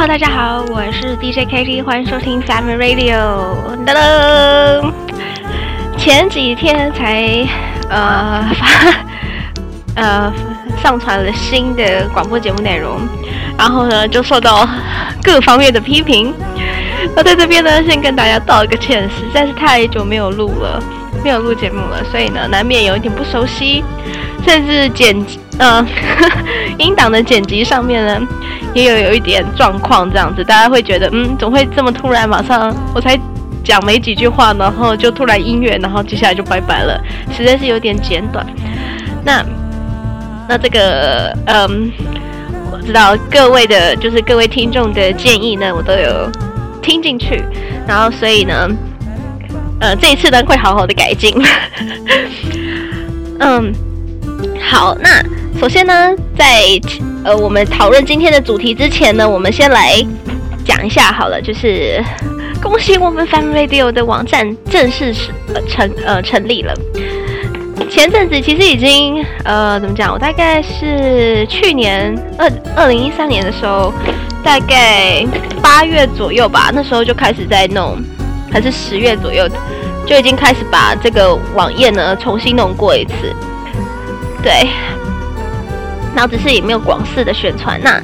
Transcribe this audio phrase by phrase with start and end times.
[0.00, 3.84] 哈大家好，我是 DJ KT，欢迎收听 Family Radio。
[3.84, 4.00] 哒哒，
[5.98, 7.46] 前几天才
[7.90, 8.94] 呃 发
[9.96, 10.32] 呃
[10.82, 12.98] 上传了新的广播节目内容，
[13.58, 14.66] 然后呢就受到
[15.22, 16.32] 各方面的批评。
[17.14, 20.82] 我在这边呢先跟大家道个歉，实在是太久没有录了，
[21.22, 23.84] 没有录节目了，所以呢难免有一点不熟悉，
[24.46, 25.86] 甚至剪辑呃
[26.78, 28.26] 音档的剪辑上面呢。
[28.72, 33.18] 也有有一点状况这样子，大家会觉得，嗯，总会这么突然，马上我才
[33.64, 36.96] 讲没几句话，然后就突然音乐，然后接下来就拜拜了，
[37.36, 38.46] 实在是有点简短。
[39.24, 39.44] 那
[40.48, 41.90] 那这个，嗯，
[42.70, 46.30] 我知道各位的，就是各位听众的建议呢，我都有
[46.80, 47.42] 听进去，
[47.88, 48.70] 然后所以呢，
[49.80, 51.34] 呃，这一次呢会好好的改进。
[53.40, 53.74] 嗯，
[54.60, 55.10] 好，那
[55.60, 56.62] 首先呢，在
[57.22, 59.94] 呃，我们讨论今天的主题之前呢，我们先来
[60.64, 62.02] 讲一下好了，就是
[62.62, 65.14] 恭喜我们 Family Radio 的网站正式
[65.52, 66.74] 呃成呃成立了。
[67.90, 73.92] 前阵子其实已经呃怎么讲，我大概是去年二二零一三年的时候，
[74.42, 75.26] 大概
[75.60, 77.98] 八月左右吧，那时候就开始在弄，
[78.50, 79.46] 还是十月左右
[80.06, 83.12] 就已经开始把这个网页呢重新弄过一次，
[84.42, 84.66] 对。
[86.14, 88.00] 然后只是也没有广式的宣传，那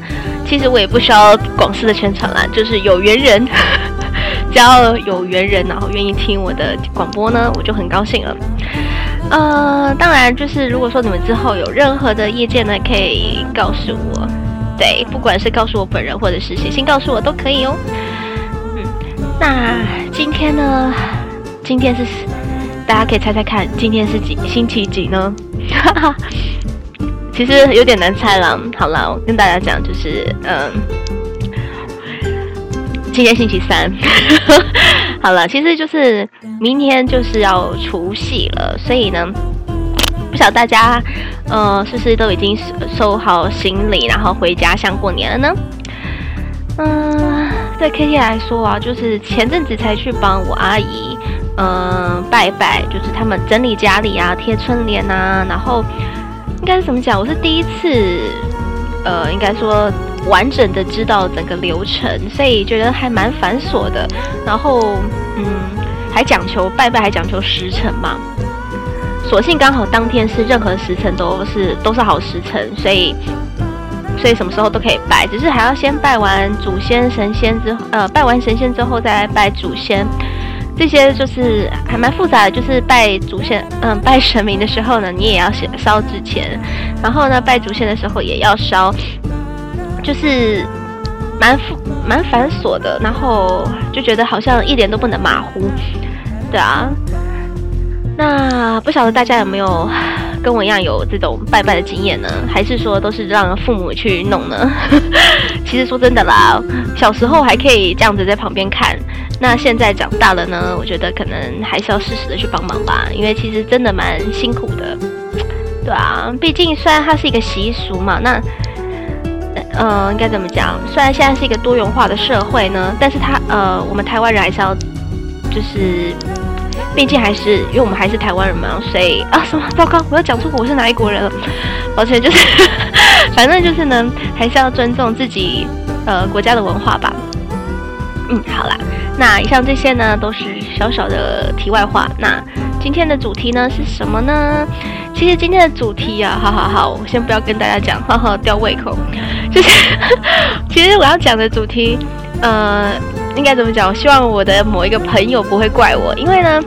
[0.47, 3.47] 其实我也不需要广式的宣传啦，就是有缘人，
[4.53, 8.37] 只要有缘人，然后愿意听我的广播呢，我就很高兴了。
[9.29, 14.29] 呃，当然就是如果说你们之后有任何的意见呢，可以告诉我，
[14.79, 17.77] 对，不管是告诉我本人或者是写信告诉我都可以哦。
[18.77, 18.85] 嗯，
[19.41, 19.79] 那
[20.13, 20.95] 今天呢，
[21.65, 22.05] 今天是
[22.87, 25.35] 大家可以猜猜看，今天是几星期几呢？
[25.71, 26.15] 哈哈。
[27.37, 28.59] 其实有点难猜了。
[28.79, 30.73] 好了，我跟大家讲，就是嗯，
[33.13, 33.93] 今天星期三。
[35.23, 36.27] 好了，其实就是
[36.59, 39.27] 明天就是要除夕了，所以呢，
[40.31, 40.99] 不晓得大家
[41.51, 42.57] 呃是不是都已经
[42.97, 45.55] 收好行李，然后回家乡过年了呢？
[46.79, 51.19] 嗯，对 KT 来说啊，就是前阵子才去帮我阿姨
[51.59, 55.85] 嗯拜拜，就是他们整理家里啊，贴春联啊，然后。
[56.67, 57.19] 该怎么讲？
[57.19, 58.29] 我是第一次，
[59.05, 59.91] 呃，应该说
[60.27, 64.07] 完整的知道整个流程，所以觉得还蛮繁琐的。
[64.45, 64.99] 然后，
[65.37, 65.45] 嗯，
[66.13, 68.19] 还讲求拜拜，还讲求时辰嘛。
[69.29, 73.15] 所幸刚好当天是任何时辰都是都是好时辰，所以
[74.19, 80.05] 所以什么时候都可以拜，只是还要先拜完祖先神仙之，呃，拜完神仙之后再来拜祖先。
[80.79, 86.61] 这些就是还蛮复杂的，就是拜祖先，嗯，拜神明的时候呢，你也要烧烧纸钱，
[87.03, 88.95] 然后呢，拜祖先的时候也要烧，
[90.03, 90.65] 就是
[91.41, 91.77] 蛮复
[92.07, 95.63] 蛮繁琐的，然后就觉得好像一点都不能马虎，
[96.53, 96.89] 对啊。
[98.19, 99.87] 那不晓得大家有没有
[100.43, 102.29] 跟我一样有这种拜拜的经验呢？
[102.49, 104.71] 还是说都是让父母去弄呢？
[105.67, 106.59] 其实说真的啦，
[106.97, 108.97] 小时候还可以这样子在旁边看，
[109.39, 114.97] 那现在长大了呢，我觉得可能还是要适时的去帮忙吧，因为其实真的蛮辛苦的，
[115.85, 118.41] 对啊，毕竟虽然它是一个习俗嘛，那
[119.75, 120.79] 呃应该怎么讲？
[120.87, 124.75] 虽然现在是一个多元化的社会呢，但是它呃我们台湾人还是要
[125.51, 126.15] 就是。
[126.95, 131.31] 毕竟还是因为我们还是台湾人嘛，所以啊什么糟糕，我要讲出我是哪一国人了，
[131.95, 132.39] 抱歉，就是
[133.37, 135.67] 反正就是呢，还是要尊重自己
[136.07, 137.13] 呃国家的文化吧。
[138.29, 138.77] 嗯，好啦，
[139.19, 140.45] 那以上这些呢都是
[140.77, 142.09] 小小的题外话。
[142.19, 142.43] 那
[142.81, 144.67] 今天的主题呢是什么呢？
[145.15, 148.97] 其实今天的主题啊，好好好，我先不要跟大家讲，哈哈，吊胃口。
[149.51, 149.69] 就是
[150.69, 151.99] 其实我要讲的主题，
[152.43, 152.93] 呃，
[153.35, 153.89] 应该怎么讲？
[153.89, 156.63] 我希望我的某一个朋友不会怪我，因为呢。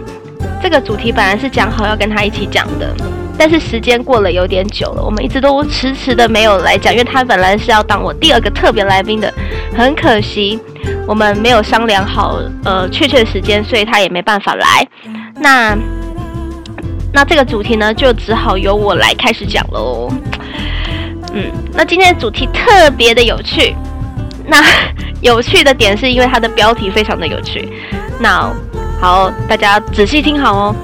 [0.62, 2.94] 这个主题本来是讲好要跟他一起讲的，
[3.38, 9.34] 但是时间过了有点久了，我们一直都迟迟的没有来讲，因为他本来是要当我第二个特别来宾的，
[9.73, 10.59] 很可惜
[11.08, 14.88] 我们没有商量好呃确切的时间，所以他也没办法来。
[15.36, 15.78] 那
[17.14, 20.09] 那这个主题呢，就只好由我来开始讲喽。
[21.34, 23.76] 嗯，那今天的主题特别的有趣，
[24.46, 24.64] 那
[25.22, 27.72] 有趣的点是因为它的标题非常的有趣，
[28.20, 28.52] 那。
[29.02, 30.76] 好，大家仔细听好哦。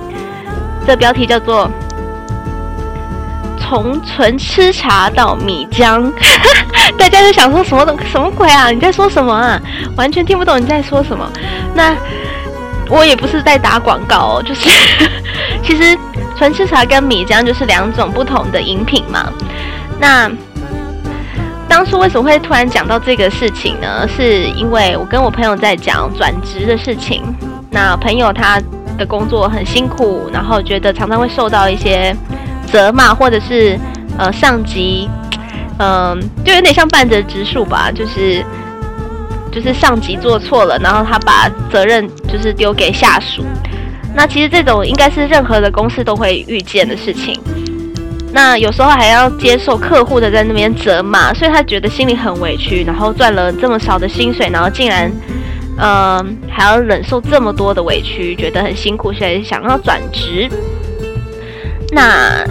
[0.88, 1.70] 这标题叫做
[3.68, 6.12] “从纯吃茶到米浆”，
[6.98, 8.70] 大家就想说什么东什么鬼啊？
[8.70, 9.60] 你在说什么啊？
[9.98, 11.28] 完全听不懂你在说什么。
[11.74, 11.96] 那
[12.90, 14.70] 我也不是在打广告哦，就是
[15.64, 15.98] 其实
[16.38, 19.32] 纯吃茶跟米浆就是两种不同的饮品嘛。
[20.00, 20.30] 那
[21.68, 24.08] 当初为什么会突然讲到这个事情呢？
[24.08, 27.24] 是因为我跟我朋友在讲转职的事情。
[27.72, 28.62] 那朋友他
[28.98, 32.16] 的工作很辛苦，然后觉得常常会受到一些
[32.66, 33.80] 责骂，或者是
[34.18, 35.10] 呃上级，
[35.80, 38.44] 嗯、就有点像半泽直树吧，就是
[39.52, 43.44] 就是上级做错了，然后他把责任就是丢给下属。
[44.14, 47.38] 那其实这种应该是任何的公司都会遇见的事情。
[48.32, 52.84] 那有时候还要接受客户的在那边责骂，所以他觉得心里很委屈。
[52.84, 55.10] 然后赚了这么少的薪水，然后竟然，
[55.78, 60.50] 嗯、呃，还要忍受这么多的委屈，觉得很辛苦，所以想要转职。
[61.92, 62.44] 那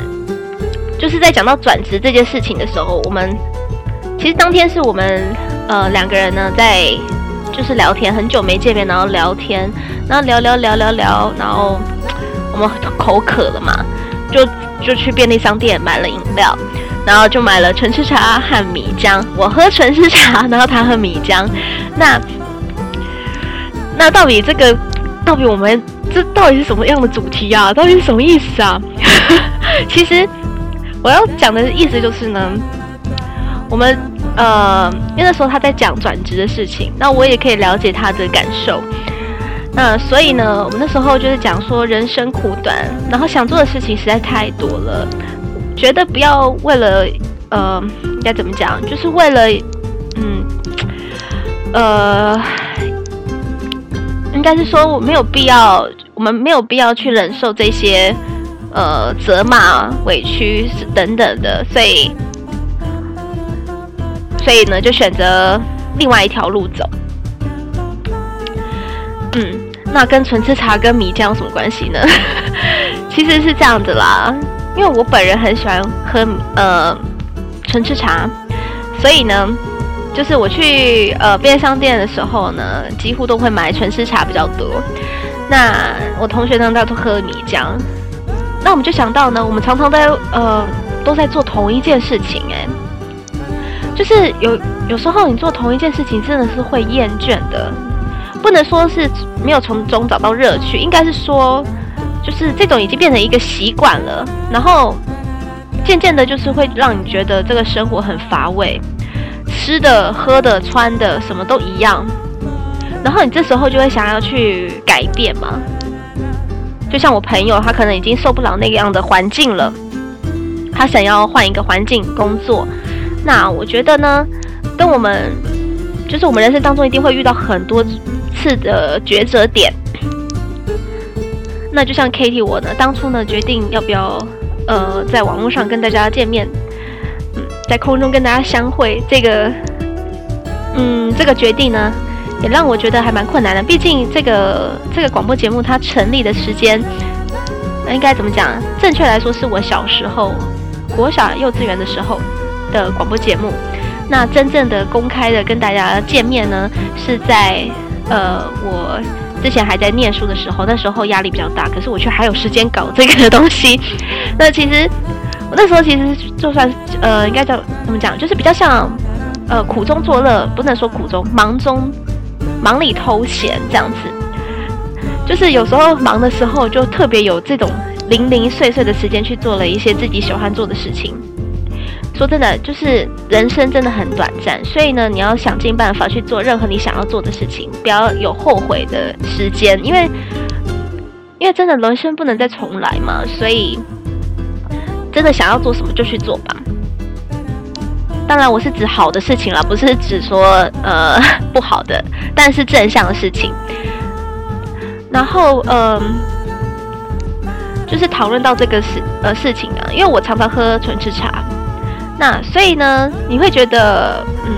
[0.99, 3.37] 就是在讲到转职这件事情的时候，我们
[4.19, 5.23] 其实当天是我们
[5.69, 6.87] 呃两个人呢在
[7.53, 9.71] 就是聊天，很久没见面，然后聊天，
[10.09, 11.79] 然后聊聊聊聊聊，然后
[12.53, 13.85] 我们口渴了嘛，
[14.31, 14.47] 就。
[14.83, 16.55] 就去便利商店买了饮料，
[17.07, 19.25] 然后就买了纯吃茶和米浆。
[19.35, 21.49] 我喝纯吃茶，然后他喝米浆。
[21.97, 22.21] 那
[23.97, 24.77] 那到底这个，
[25.25, 25.83] 到底我们
[26.15, 27.75] 这到底是什么样的主题啊？
[27.75, 28.81] 到底是什么意思啊？
[29.91, 30.27] 其实
[31.03, 32.53] 我要讲的意思就是呢，
[33.69, 33.99] 我们
[34.37, 38.81] 呃，因为那时候他在讲转职的事情，那我也可以了解他的感受。
[39.73, 42.77] 那所以呢，我们那时候就是讲说人生苦短，
[43.11, 45.05] 然后想做的事情实在太多了，
[45.77, 47.05] 觉得不要为了
[47.51, 49.49] 呃，应该怎么讲，就是为了
[50.17, 50.47] 嗯
[51.73, 52.41] 呃，
[54.33, 55.85] 应该是说我没有必要，
[56.15, 58.15] 我们没有必要去忍受这些
[58.73, 62.11] 呃责骂、委屈等等的，所以
[64.43, 65.61] 所以呢，就选择
[65.99, 66.89] 另外一条路走。
[69.33, 71.99] 嗯，那跟纯吃茶跟米浆有什么关系呢？
[73.11, 74.33] 其实是这样子啦，
[74.77, 76.97] 因为我本人很喜欢喝呃
[77.65, 78.29] 纯吃茶，
[79.01, 79.49] 所以呢，
[80.15, 84.81] 就是我去呃便利商店的时候呢，几乎都会买纯吃茶比较多。
[85.49, 87.67] 那我同学呢，他都喝米浆，
[88.65, 90.67] 那我们就想到呢，我们常常在呃
[91.05, 92.69] 都在做同一件事情，欸，诶，
[93.95, 94.59] 就是有
[94.89, 97.73] 有时候你做同一件事情，真的是会厌倦的。
[98.43, 99.09] 不能说是
[99.43, 101.65] 没有从中找到乐趣，应该是说，
[102.23, 104.95] 就是这种已经变成一个习惯了，然后
[105.83, 108.79] 渐渐的，就是会让你觉得这个生活很乏味，
[109.47, 112.05] 吃的、喝的、穿的什么都一样，
[113.05, 115.61] 然后你这时候就会想要去改变嘛。
[116.91, 119.73] 就像我朋友，他可能已经受不了那个样的环境了，
[120.73, 122.67] 他想要换一个环境工作。
[123.25, 124.27] 那我觉得呢，
[124.77, 125.31] 跟我们
[126.09, 127.85] 就是我们人生当中一定会遇到很多。
[128.37, 129.73] 次的抉择点，
[131.73, 134.19] 那就像 Katie 我呢，当初呢决定要不要
[134.67, 136.47] 呃在网络上跟大家见面，
[137.71, 139.51] 在空中跟大家相会，这个
[140.77, 141.91] 嗯这个决定呢，
[142.45, 143.63] 也让我觉得还蛮困难的。
[143.63, 146.79] 毕竟这个这个广播节目它成立的时间，
[147.87, 148.51] 那应该怎么讲？
[148.79, 150.35] 正确来说是我小时候
[150.95, 152.21] 国小幼稚园的时候
[152.71, 153.51] 的广播节目。
[154.11, 157.67] 那真正的公开的跟大家见面呢，是在。
[158.11, 159.01] 呃，我
[159.43, 163.81] 之前还在念书的时候，那时候压力比较大，可是我却还有时间搞这个东西。
[164.39, 164.87] 那其实
[165.51, 166.71] 我那时候其实就算
[167.01, 168.95] 呃，应该叫怎么讲，就是比较像
[169.49, 171.91] 呃苦中作乐，不能说苦中忙中
[172.65, 173.99] 忙里偷闲这样子。
[175.27, 177.71] 就是有时候忙的时候，就特别有这种
[178.09, 181.15] 零零碎碎的时间去做了一些自己喜欢做的事情。
[182.15, 190.09] 说真的，就是人生真的很短暂，所以呢，你要想尽办法去做任何你想要做的事情，不要有后悔的时间，因为
[191.39, 193.79] 因为真的人生不能再重来嘛，所以
[195.13, 196.57] 真的想要做什么就去做吧。
[198.27, 201.21] 当然，我是指好的事情啦，不是指说呃
[201.53, 202.03] 不好的，
[202.35, 203.53] 但是正向的事情。
[205.11, 206.01] 然后嗯、
[207.87, 211.45] 就是讨论到这个事呃事情啊，因为我常常喝纯吃茶。
[212.19, 214.53] 那所以呢，你会觉得，嗯，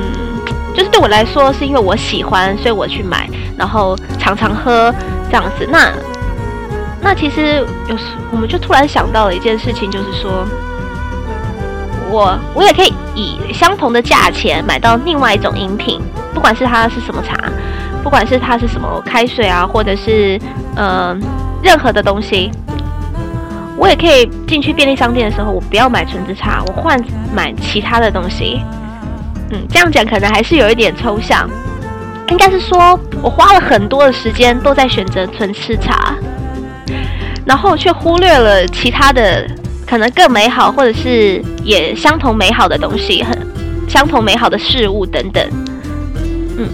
[0.75, 4.95] 就是对我来说，是因为我喜欢，所以我去买，然后常常喝
[5.31, 5.67] 这样子。
[5.71, 5.91] 那
[7.01, 10.45] 那其实有时我们就突然想到了一件事情，就是说，
[12.11, 16.01] 我我也可以以相同的价钱买到另外一种饮品，
[16.33, 17.37] 不管是它是什么茶，
[18.03, 20.41] 不管是它是什么开水啊，或者是
[20.75, 21.17] 呃
[21.63, 22.51] 任何的东西。
[23.79, 26.99] 我也可以进去便利商店的时候，我不要买纯吃茶，我换
[27.35, 28.63] 买其他的东西。
[29.51, 31.47] 嗯，这样讲可能还是有一点抽象，
[32.31, 36.15] 应该是说我花了很多的时间都在选择纯吃茶，
[37.45, 39.47] 然后却忽略了其他的
[39.87, 43.39] 可能更美好或者是也相同美好的东西，很
[43.89, 45.43] 相同美好的事物等等。
[46.59, 46.69] 嗯，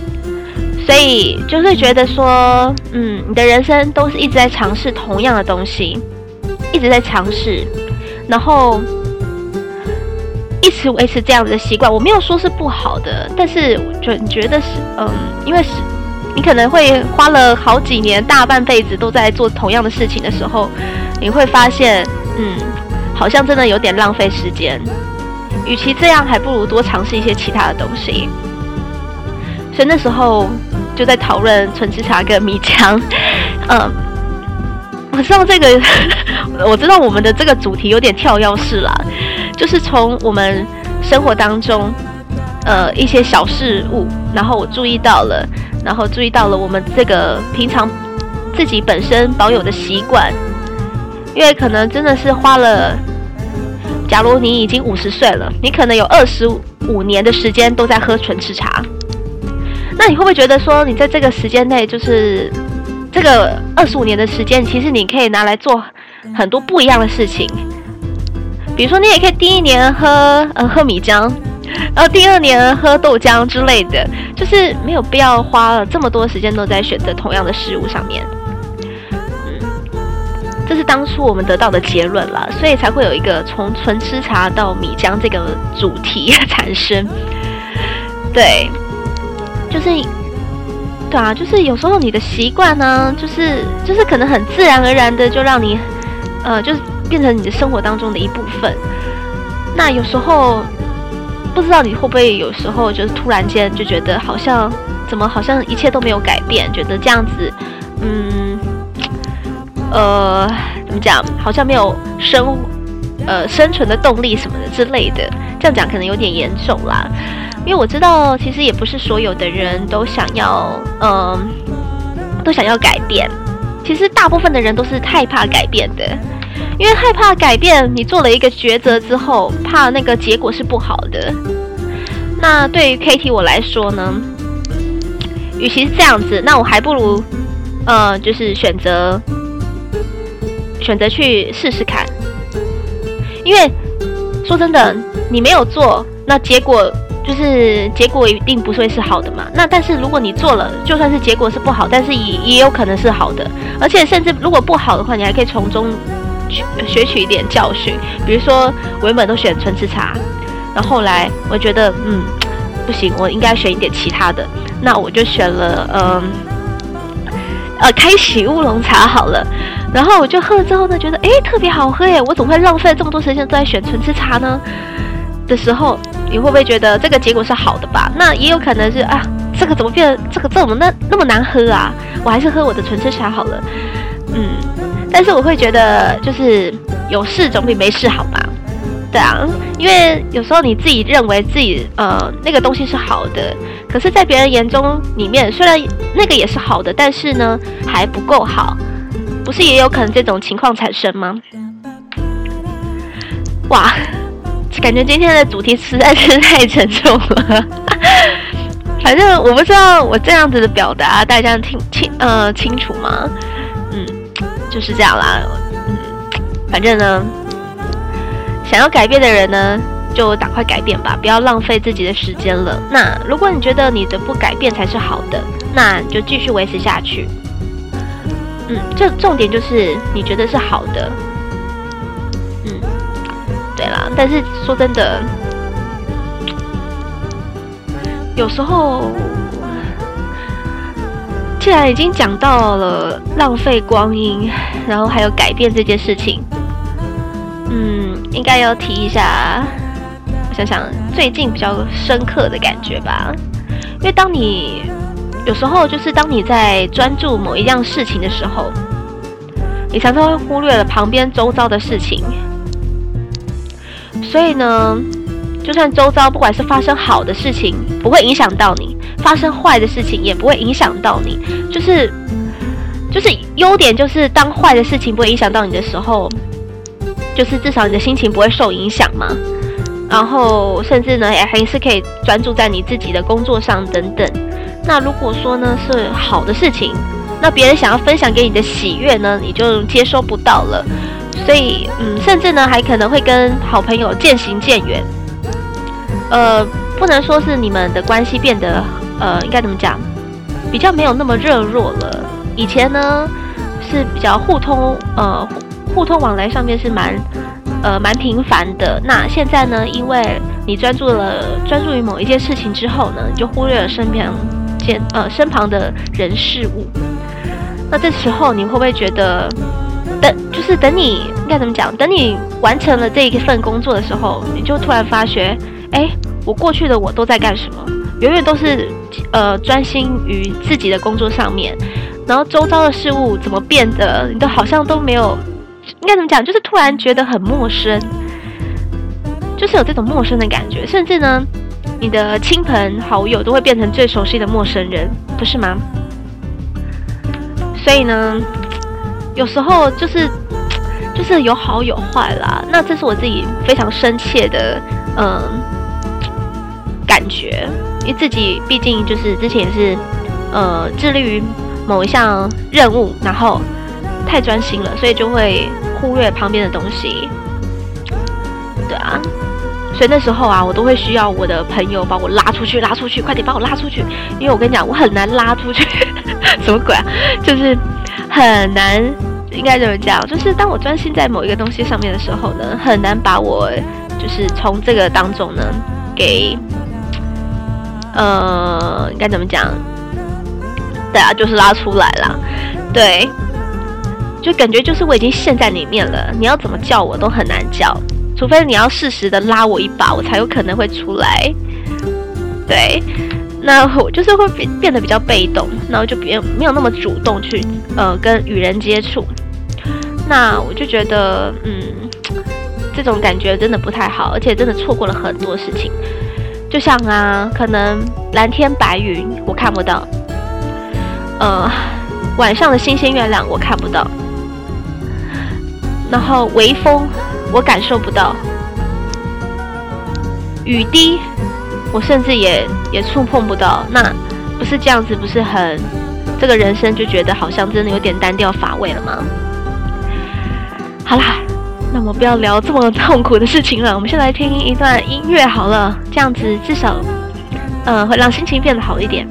[0.87, 5.99] 所以就是觉得说，嗯，你的人生都是一直在尝试同样的东西，
[6.73, 7.67] 一直在尝试，
[8.27, 8.81] 然后
[10.63, 11.93] 一直维持这样子的习惯。
[11.93, 14.67] 我没有说是不好的，但是觉觉得是，
[14.97, 15.09] 嗯，
[15.45, 15.71] 因为是。
[16.35, 20.67] 你可能会花了好几年，大半辈子都在做同样的事情的时候，
[21.21, 22.03] 你会发现，
[22.39, 22.57] 嗯，
[23.15, 24.81] 好像真的有点浪费时间。
[25.67, 28.29] 与其这样，还不如多尝试一些其他的东西。
[29.75, 30.49] 所以那时候
[30.97, 33.01] 就在讨论纯吃茶跟米浆。
[33.69, 33.91] 嗯，
[35.13, 35.81] 我知道这个，
[36.67, 38.93] 我知道我们的这个主题有点跳跃式啦，
[39.57, 40.67] 就是从我们
[41.03, 41.93] 生活当中，
[42.65, 45.47] 呃，一些小事物，然后我注意到了。
[45.85, 47.91] 然后注意到了我们这个平常
[48.57, 50.33] 自己本身保有的习惯，
[51.35, 52.97] 因为可能真的是花了，
[54.09, 56.49] 假如你已经五十岁了，你可能有二十
[56.89, 58.83] 五年的时间都在喝纯吃茶，
[59.99, 62.53] 那你会不会觉得说，你在这个时间内，就是
[63.11, 65.83] 这个二十五年的时间，其实你可以拿来做
[66.37, 67.49] 很多不一样的事情，
[68.77, 70.07] 比如说你也可以第一年喝
[70.55, 71.31] 呃喝米浆。
[71.95, 78.23] 然后第二年喝豆浆之类的，就是没有必要花了这么多时间都在选择同样的食物上面。
[80.69, 87.07] 这是当初我们得到的结论了，所以才会有一个从纯吃茶到米浆这个主题产生。
[88.33, 88.71] 对，
[89.71, 89.91] 就是，
[91.11, 95.79] 对啊，就是有时候你的习惯呢，就是就是可能很自然而然的就让你，
[96.45, 98.75] 呃，就是变成你的生活当中的一部分。
[99.77, 100.63] 那有时候。
[101.55, 104.73] 不知道你会不会有时候就是突然间就觉得好像
[105.07, 107.53] 怎么好像一切都没有改变，觉得这样子，
[108.01, 108.52] 嗯，
[109.93, 110.49] 呃，
[110.87, 112.57] 怎么讲，好像没有生
[113.27, 115.29] 呃生存的动力什么的之类的。
[115.61, 117.07] 这样讲可能有点严重啦，
[117.65, 121.39] 因为我知道其实也不是所有的人都想要，嗯、
[122.43, 123.31] 都想要改变。
[123.85, 126.05] 其实大部分的人都是害怕改变的。
[126.79, 131.33] 因为害怕改变，你做了一个抉择之后，怕那个结果是不好的。
[132.41, 134.13] 那对于 KT 我来说呢，
[135.59, 137.23] 与其是这样子，那我还不如，
[137.87, 139.21] 呃，就是选择
[140.83, 142.05] 选择去试试看。
[143.45, 143.71] 因为
[144.45, 144.95] 说真的，
[145.31, 146.93] 你没有做，那结果
[147.25, 149.47] 就是结果一定不会是好的嘛。
[149.55, 153.49] 那但是如果你做了，就算是结果是不好，但是也也有可能是好的。
[153.81, 155.93] 而且甚至如果不好的话，你还可以从中。
[156.87, 157.95] 学取一点教训，
[158.27, 158.71] 比如说
[159.01, 160.13] 我原本都选纯吃茶，
[160.75, 162.21] 然后后来我觉得嗯
[162.87, 164.47] 不行，我应该选一点其他的，
[164.83, 166.23] 那我就选了嗯
[167.81, 169.47] 呃，呃开喜乌龙茶好了，
[169.93, 174.61] 然后我就喝了之后呢，觉得诶特别好喝耶，我怎么会浪费这么多时间都在选纯吃茶呢？
[175.47, 175.99] 的时候，
[176.31, 178.11] 你会不会觉得这个结果是好的吧？
[178.17, 179.23] 那也有可能是啊，
[179.59, 181.93] 这个怎么变这个这怎么那那么难喝啊？
[182.25, 183.63] 我还是喝我的纯吃茶好了，
[184.35, 184.49] 嗯。
[185.15, 186.73] 但是我会觉得，就是
[187.11, 188.41] 有事总比没事好吧？
[189.13, 189.47] 对啊，
[189.77, 193.55] 因为有时候你自己认为自己呃那个东西是好的，
[193.87, 195.79] 可是，在别人眼中里面，虽然
[196.15, 198.75] 那个也是好的，但是呢还不够好，
[199.45, 201.35] 不是也有可能这种情况产生吗？
[203.69, 203.93] 哇，
[204.81, 207.65] 感觉今天的主题实在是太沉重了。
[209.03, 213.29] 反正我不知道我这样子的表达大家听清呃清楚吗？
[213.93, 214.07] 嗯
[214.71, 215.43] 就是这样啦，
[215.89, 215.97] 嗯，
[216.71, 217.23] 反正呢，
[218.65, 219.81] 想要改变的人呢，
[220.15, 222.81] 就赶快改变吧，不要浪费自己的时间了。
[222.91, 225.43] 那如果你觉得你的不改变才是好的，
[225.75, 227.29] 那你就继续维持下去。
[228.69, 231.11] 嗯，这重点就是你觉得是好的。
[232.65, 232.81] 嗯，
[233.77, 235.21] 对啦，但是说真的，
[238.37, 239.11] 有时候。
[241.65, 244.51] 既然已经讲到了浪费光阴，
[244.89, 246.43] 然后还有改变这件事情，
[247.71, 249.63] 嗯，应该要提一下。
[250.51, 250.83] 我想想，
[251.15, 253.33] 最近比较深刻的感觉吧。
[254.01, 254.91] 因为当你
[255.45, 258.71] 有时候就是当你在专注某一样事情的时候，
[259.91, 262.25] 你常常会忽略了旁边周遭的事情。
[264.23, 264.97] 所以呢，
[265.65, 268.97] 就算周遭不管是发生好的事情，不会影响到你。
[269.19, 271.39] 发生坏的事情也不会影响到你，
[271.71, 272.13] 就是
[273.13, 276.29] 就是优点就是当坏的事情不会影响到你的时候，
[277.35, 279.29] 就是至少你的心情不会受影响嘛。
[280.09, 284.29] 然后甚至呢，也还是可以专注在你自己的工作上等等。
[284.85, 286.95] 那如果说呢是好的事情，
[287.41, 290.85] 那别人想要分享给你的喜悦呢，你就接收不到了。
[291.47, 295.03] 所以嗯，甚至呢还可能会跟好朋友渐行渐远。
[296.31, 296.67] 呃。
[296.99, 298.81] 不能说是你们的关系变得
[299.19, 299.99] 呃，应该怎么讲，
[300.71, 302.25] 比较没有那么热络了。
[302.55, 303.29] 以前呢
[303.91, 305.49] 是比较互通呃
[305.93, 307.17] 互通往来上面是蛮
[307.83, 309.03] 呃蛮频繁的。
[309.03, 314.31] 那现在呢，因为你专注了专注于某一件事情之后呢，你就忽略了身边
[314.83, 316.87] 间呃身旁的人事物。
[317.91, 319.49] 那这时候你会不会觉得？
[320.21, 321.95] 等就是等你应该怎么讲？
[321.97, 325.57] 等你完成了这一份工作的时候，你就突然发觉，
[325.91, 326.09] 哎，
[326.45, 327.85] 我过去的我都在干什么？
[328.21, 328.89] 永远都是
[329.33, 331.77] 呃专心于自己的工作上面，
[332.25, 335.37] 然后周遭的事物怎么变得，你都好像都没有，
[336.03, 336.45] 应该怎么讲？
[336.45, 338.01] 就是突然觉得很陌生，
[339.57, 341.45] 就是有这种陌生的感觉，甚至呢，
[342.03, 345.77] 你的亲朋好友都会变成最熟悉的陌生人，不是吗？
[347.85, 348.41] 所以呢。
[349.35, 350.29] 有时候就是，
[351.15, 352.63] 就是有好有坏啦。
[352.71, 354.79] 那这是我自己非常深切的，
[355.17, 355.41] 嗯，
[357.07, 357.67] 感觉。
[358.05, 359.97] 因为自己毕竟就是之前也是，
[360.53, 361.43] 呃，致力于
[361.89, 363.59] 某一项任务，然后
[364.27, 365.67] 太专心了，所以就会
[365.99, 367.27] 忽略旁边的东西。
[368.87, 369.19] 对啊，
[370.03, 374.05] 所以那时候啊，我都会需要我的朋友把我拉出去，拉出去，快点把我拉出去。
[374.41, 375.87] 因为我跟你讲，我很难拉出去，
[376.65, 377.05] 什么鬼啊？
[377.45, 377.79] 就是。
[378.29, 379.01] 很难，
[379.53, 380.27] 应该怎么讲？
[380.27, 383.71] 就是当我专心在某一个东西上面的时候呢，很难把我
[384.19, 385.63] 就是从这个当中呢
[386.17, 386.59] 给
[388.15, 389.73] 呃，应该怎么讲？
[391.13, 392.39] 对啊，就是拉出来了。
[392.93, 393.29] 对，
[394.43, 397.95] 就感觉就是我已经陷在里面了，你要怎么叫我都很难叫，
[398.43, 401.55] 除非你要适时的拉我一把，我才有可能会出来。
[402.67, 403.01] 对。
[403.63, 407.65] 那我就是会变变得比较被动，然后就别没有那么主动去
[407.97, 409.25] 呃跟与人接触。
[410.29, 411.73] 那我就觉得，嗯，
[412.93, 415.93] 这种感觉真的不太好，而且真的错过了很多事情。
[416.69, 420.05] 就像啊，可能蓝天白云我看不到，
[421.39, 421.71] 呃，
[422.37, 424.05] 晚上的星星月亮我看不到，
[426.11, 427.07] 然后微风
[427.53, 428.35] 我感受不到，
[430.65, 431.21] 雨滴。
[431.95, 434.03] 我甚至也也触碰不到，那
[434.59, 435.79] 不是这样子，不是很
[436.41, 439.19] 这个人生就觉得好像真的有点单调乏味了吗？
[441.05, 441.37] 好啦，
[441.93, 446.97] 那我们不要聊这么痛苦的事情了，我们先来听一段音乐好了，这样子至少
[447.85, 449.29] 呃会让心情变得好一点。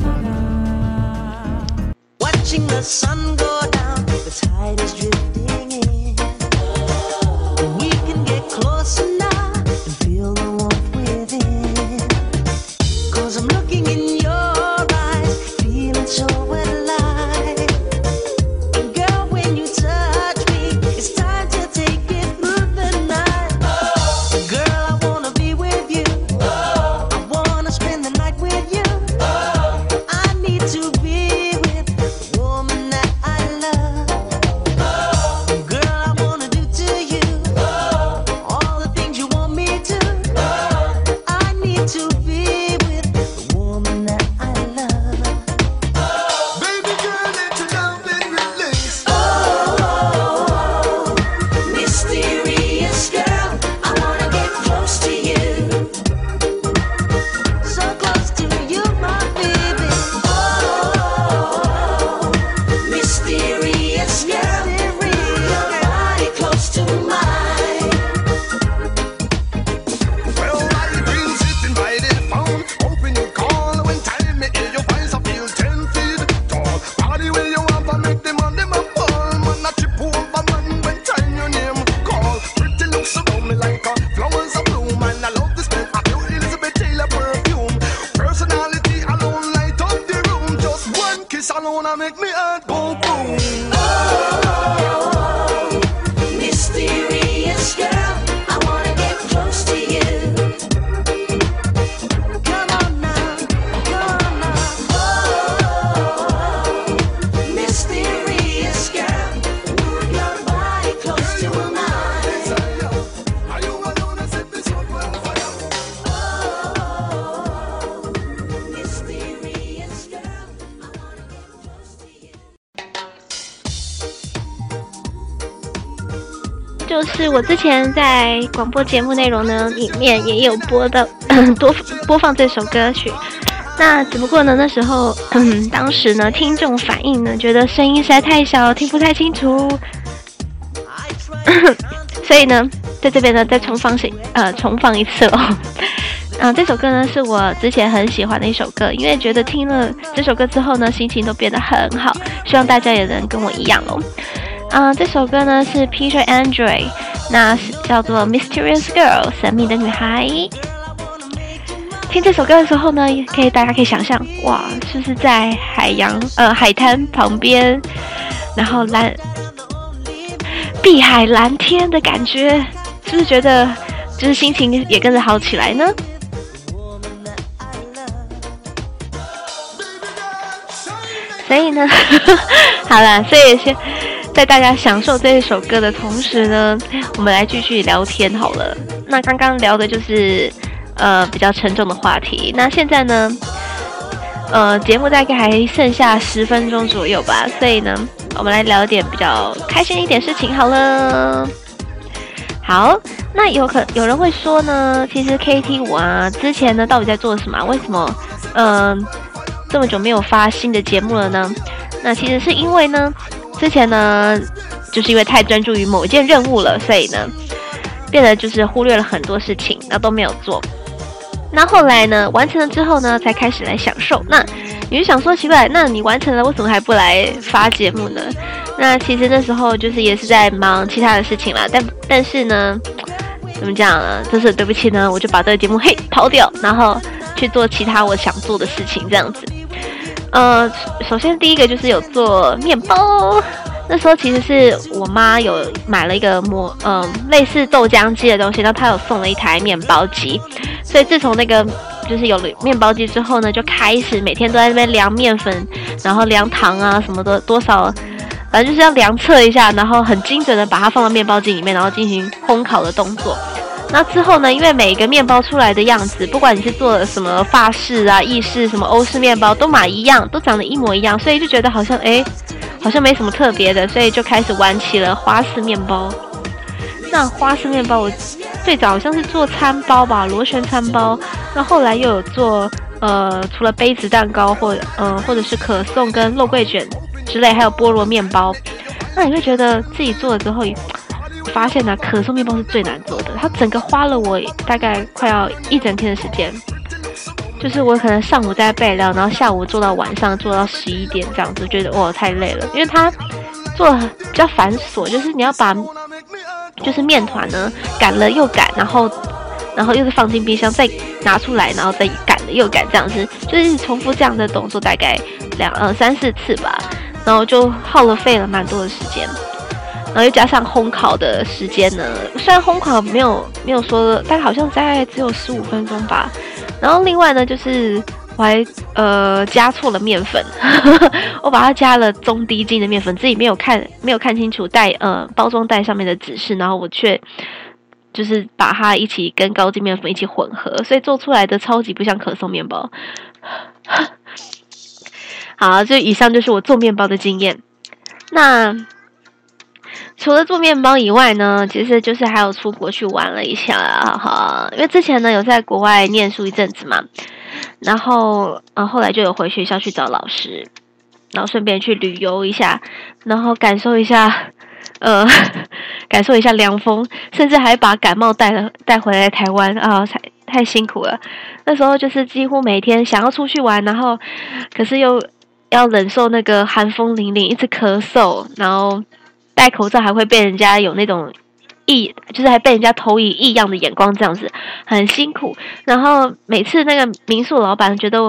[127.21, 131.07] 是我之前在广播节目内容呢里面也有播的
[131.59, 131.73] 多
[132.07, 133.13] 播放这首歌曲，
[133.77, 139.69] 那只不过呢那时候嗯当时呢听众反应呢觉得声音实在太小，听不太清楚，
[142.25, 142.67] 所以呢
[142.99, 145.55] 在这边呢再重放些呃重放一次哦。
[146.39, 152.11] 嗯， 这首歌呢是我之前很喜欢的一首歌，因为觉得听了这首歌之后呢，心情都变得很好。
[152.45, 153.99] 希望大家也能跟我一样喽。
[154.73, 156.85] 嗯，这首歌呢是 Peter Andre，
[157.29, 160.29] 那是叫做 Mysterious Girl，神秘的女孩。
[162.09, 167.81] 听这首歌的时候呢，可以大家可以想象，哇，是不是在海洋呃海滩旁边，
[168.55, 169.13] 然后蓝
[170.81, 172.65] 碧海蓝天的感觉，
[173.05, 173.67] 是不是觉得
[174.17, 175.85] 就是心情也跟着好起来呢？
[181.47, 181.85] 所以呢，
[182.87, 183.75] 好了，所以先
[184.33, 186.77] 在大家享受这一首歌的同时呢，
[187.17, 188.75] 我们来继续聊天好了。
[189.07, 190.51] 那刚刚聊的就是
[190.95, 193.31] 呃比较沉重的话题，那现在呢，
[194.51, 197.93] 呃节目大概还剩下十分钟左右吧，所以呢，
[198.37, 201.47] 我们来聊点比较开心一点事情好了。
[202.63, 202.99] 好，
[203.33, 207.63] 那有可有人会说呢，其实 KT 五啊之前呢到底在做什么？
[207.65, 208.15] 为什么
[208.53, 209.05] 嗯？
[209.69, 211.49] 这么久没有发新的节目了呢？
[212.03, 213.09] 那其实是因为呢，
[213.61, 214.39] 之前呢，
[214.91, 217.29] 就是因为太专注于某一件任务了，所以呢，
[218.09, 220.59] 变得就是忽略了很多事情，那都没有做。
[221.53, 224.19] 那后来呢，完成了之后呢，才开始来享受。
[224.27, 224.43] 那
[224.89, 228.19] 你就想说奇怪，那你完成了，为什么还不来发节目呢？
[228.79, 231.67] 那其实那时候就是也是在忙其他的事情啦。
[231.71, 232.75] 但但是呢，
[233.59, 234.23] 怎么讲呢？
[234.31, 236.99] 就是对不起呢，我就把这个节目嘿抛掉，然后
[237.35, 239.45] 去做其他我想做的事情，这样子。
[240.31, 240.71] 呃，
[241.09, 243.41] 首先第一个就是有做面包，
[243.89, 250.39] 那时候其实是我妈有买了一个磨，嗯、呃，类似豆浆机的东西，然后她有送了一台面包机，
[250.83, 251.65] 所以自从那个
[252.09, 255.67] 就是有了面包机之后呢，就开始每天都在那边量面粉，
[256.03, 257.93] 然后量糖啊什么的多少，
[258.49, 263.37] 反正就是要量测一下，然后很精准的把它放到面包机里面，然后进行烘烤的动作。
[263.91, 272.23] 那之后呢，因为每一个面包出来的样子，不管你是做什么法式啊、意式、什么欧式面包，都买一样，都长得一模一样，所以就觉得好像哎，
[272.81, 276.09] 好像没什么特别的，所以就开始玩起了花式面包。
[277.11, 278.09] 那花式面包，我
[278.63, 281.19] 最早好像是做餐包吧，螺旋餐包。
[281.53, 286.87] 那后来又有做呃，除了杯子蛋糕或呃，或者是可颂跟肉桂卷
[287.25, 288.55] 之类，还有菠萝面包。
[289.13, 290.63] 那你会觉得自己做了之后，
[291.53, 296.53] 发现呢、啊，可颂面包是最难做的，它整个花了我大概快要一整天的时间，
[297.59, 303.11] 就是我可能上午在备料，然后下午做到晚上，做到十一点这样子，觉得哇太累了，因为它
[303.75, 305.75] 做的比较繁琐，就是你要把
[306.83, 309.09] 就是面团呢擀了又擀，然后
[309.75, 310.89] 然后又是放进冰箱再
[311.23, 315.19] 拿出来，然后再擀了又擀这样子，就是重复这样的动作大概
[315.57, 316.77] 两呃三四次吧，
[317.25, 319.27] 然后就耗了费了蛮多的时间。
[320.13, 322.03] 然后又加上烘烤的时间呢，
[322.37, 326.29] 虽然烘烤没有没有说，但好像大概只有十五分钟吧。
[326.81, 328.03] 然后另外呢，就是
[328.35, 328.61] 我还
[328.93, 330.43] 呃加错了面粉，
[331.41, 337.21] 我把它加了中低筋的面粉，自己没有看没有看清楚袋呃包装袋上面的指示，然后我却
[338.11, 342.91] 就是把它一起跟高筋面粉一起混合，所以做出来的超级不像可颂面包。
[345.55, 347.59] 好，这以上就是我做面包的经验。
[348.31, 348.75] 那。
[350.21, 353.73] 除了做面包以外呢，其实就是还有出国去玩了一下
[354.19, 357.01] 哈，因为之前呢有在国外念书一阵子嘛，
[357.79, 360.63] 然后呃后来就有回学校去找老师，
[361.31, 362.79] 然后顺便去旅游一下，
[363.25, 364.51] 然后感受一下
[364.99, 365.25] 呃
[366.07, 367.03] 感受一下凉风，
[367.33, 371.19] 甚至还把感冒带了带回来台湾啊，太太辛苦了。
[371.65, 374.19] 那时候就是几乎每天想要出去玩，然后
[374.71, 375.19] 可是又
[375.71, 379.03] 要忍受那个寒风凛凛，一直咳嗽，然后。
[379.53, 381.31] 戴口罩还会被人家有那种
[381.85, 384.51] 异，就是还被人家投以异样的眼光，这样子
[384.85, 385.55] 很辛苦。
[385.83, 388.19] 然后每次那个民宿老板觉得，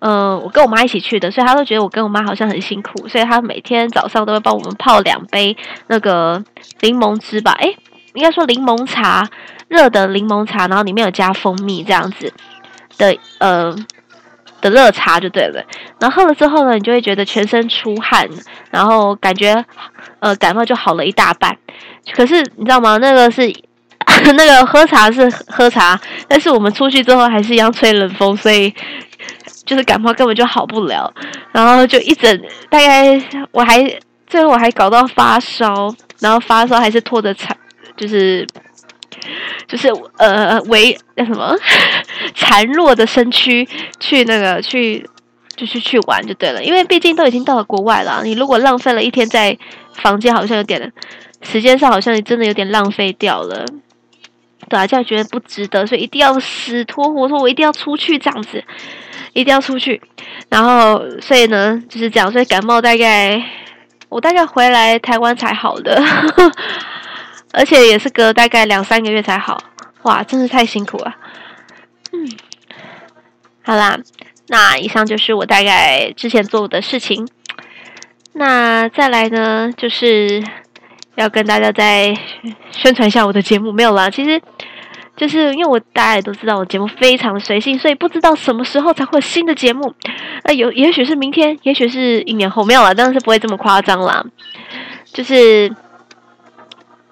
[0.00, 6.42] 嗯、呃，我跟我妈一起去的，所以他都觉得我跟我妈好像很辛苦，所以他每天早上都会帮我们泡两杯那个
[6.80, 7.76] 柠檬汁吧，诶，
[8.14, 9.28] 应该说柠檬茶，
[9.68, 12.32] 热的柠檬茶，然后里面有加蜂蜜这样子
[12.98, 13.76] 的，呃。
[14.60, 15.62] 的热茶就对了，
[16.00, 18.28] 然后喝了之后呢，你就会觉得全身出汗，
[18.70, 19.64] 然后感觉
[20.20, 21.56] 呃感冒就好了一大半。
[22.12, 22.96] 可是你知道吗？
[22.98, 23.42] 那个是
[24.34, 28.72] 那个喝茶是喝茶，但是我们出去之后还是一样吹冷风，所以
[29.64, 31.12] 就是感冒根本就好不了。
[31.52, 32.40] 然后就一整
[32.70, 33.82] 大概我还
[34.26, 37.56] 最后我还搞到发烧，然后发烧还是拖着惨，
[37.96, 38.46] 就是。
[39.66, 39.88] 就是
[40.18, 41.56] 呃，为那什么
[42.34, 43.66] 孱弱的身躯
[43.98, 45.08] 去那个去，
[45.56, 49.56] 就是去玩就对了，因为毕竟都已经到了国外了，你如果浪费了一天在
[49.94, 50.92] 房间，好像有点
[51.42, 53.64] 时间上好像真的有点浪费掉了。
[54.68, 58.64] 对啊，这样觉得不值得，所以一定要死拖活拖，我一定要出去这样子，
[59.32, 60.00] 一定要出去。
[60.48, 63.40] 然后，所以呢，就是这样，所以感冒大概
[64.08, 66.02] 我大概回来台湾才好的，
[67.56, 69.58] 而且也是隔大概两三个月才好。
[70.02, 71.16] 哇，真是太辛苦了。
[72.12, 72.30] 嗯，
[73.64, 73.98] 好啦，
[74.48, 77.26] 那以上就是我大概之前做的事情。
[78.34, 80.44] 那再来呢，就是
[81.14, 82.14] 要跟大家再
[82.70, 84.10] 宣传一下我的节目，没有啦。
[84.10, 84.40] 其实
[85.16, 89.94] 就是因为我大家也都知道，我节目非常随性，所以不知道什么时候才会有新的节目。
[90.44, 94.22] 那有，也许是明天，也许是一年后，没有啦，当然是不会这么夸张啦。
[95.12, 95.74] 就是。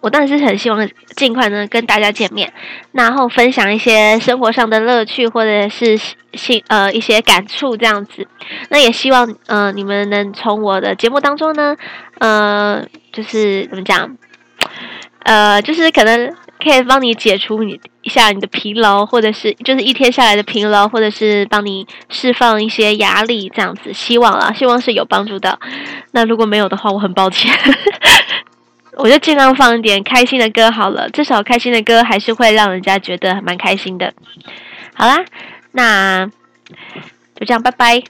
[0.05, 0.87] 我当然是很希望
[1.17, 2.53] 尽快呢跟大家见面，
[2.93, 5.99] 然后分享一些生活上的乐趣或者是
[6.35, 8.29] 性呃一些感触这样子。
[8.69, 11.75] 那也希望呃你们能从我的节目当中呢，
[12.19, 14.14] 呃就是怎么讲，
[15.21, 16.31] 呃就是可能
[16.62, 23.90] 可以帮你解除你一下你的疲劳，或者是就是一天下来的疲劳，或者是帮你释放一些压力这样子。
[23.95, 25.59] 希望啊，希望是有帮助的。
[26.12, 27.51] 那如果没有的话，我很抱歉。
[28.96, 34.12] 我就尽量放一点开心的歌好了，至少开心的歌还是会让人家觉得蛮开心的。
[34.94, 35.24] 好啦，
[35.72, 36.26] 那
[37.35, 38.02] 就这样，拜拜。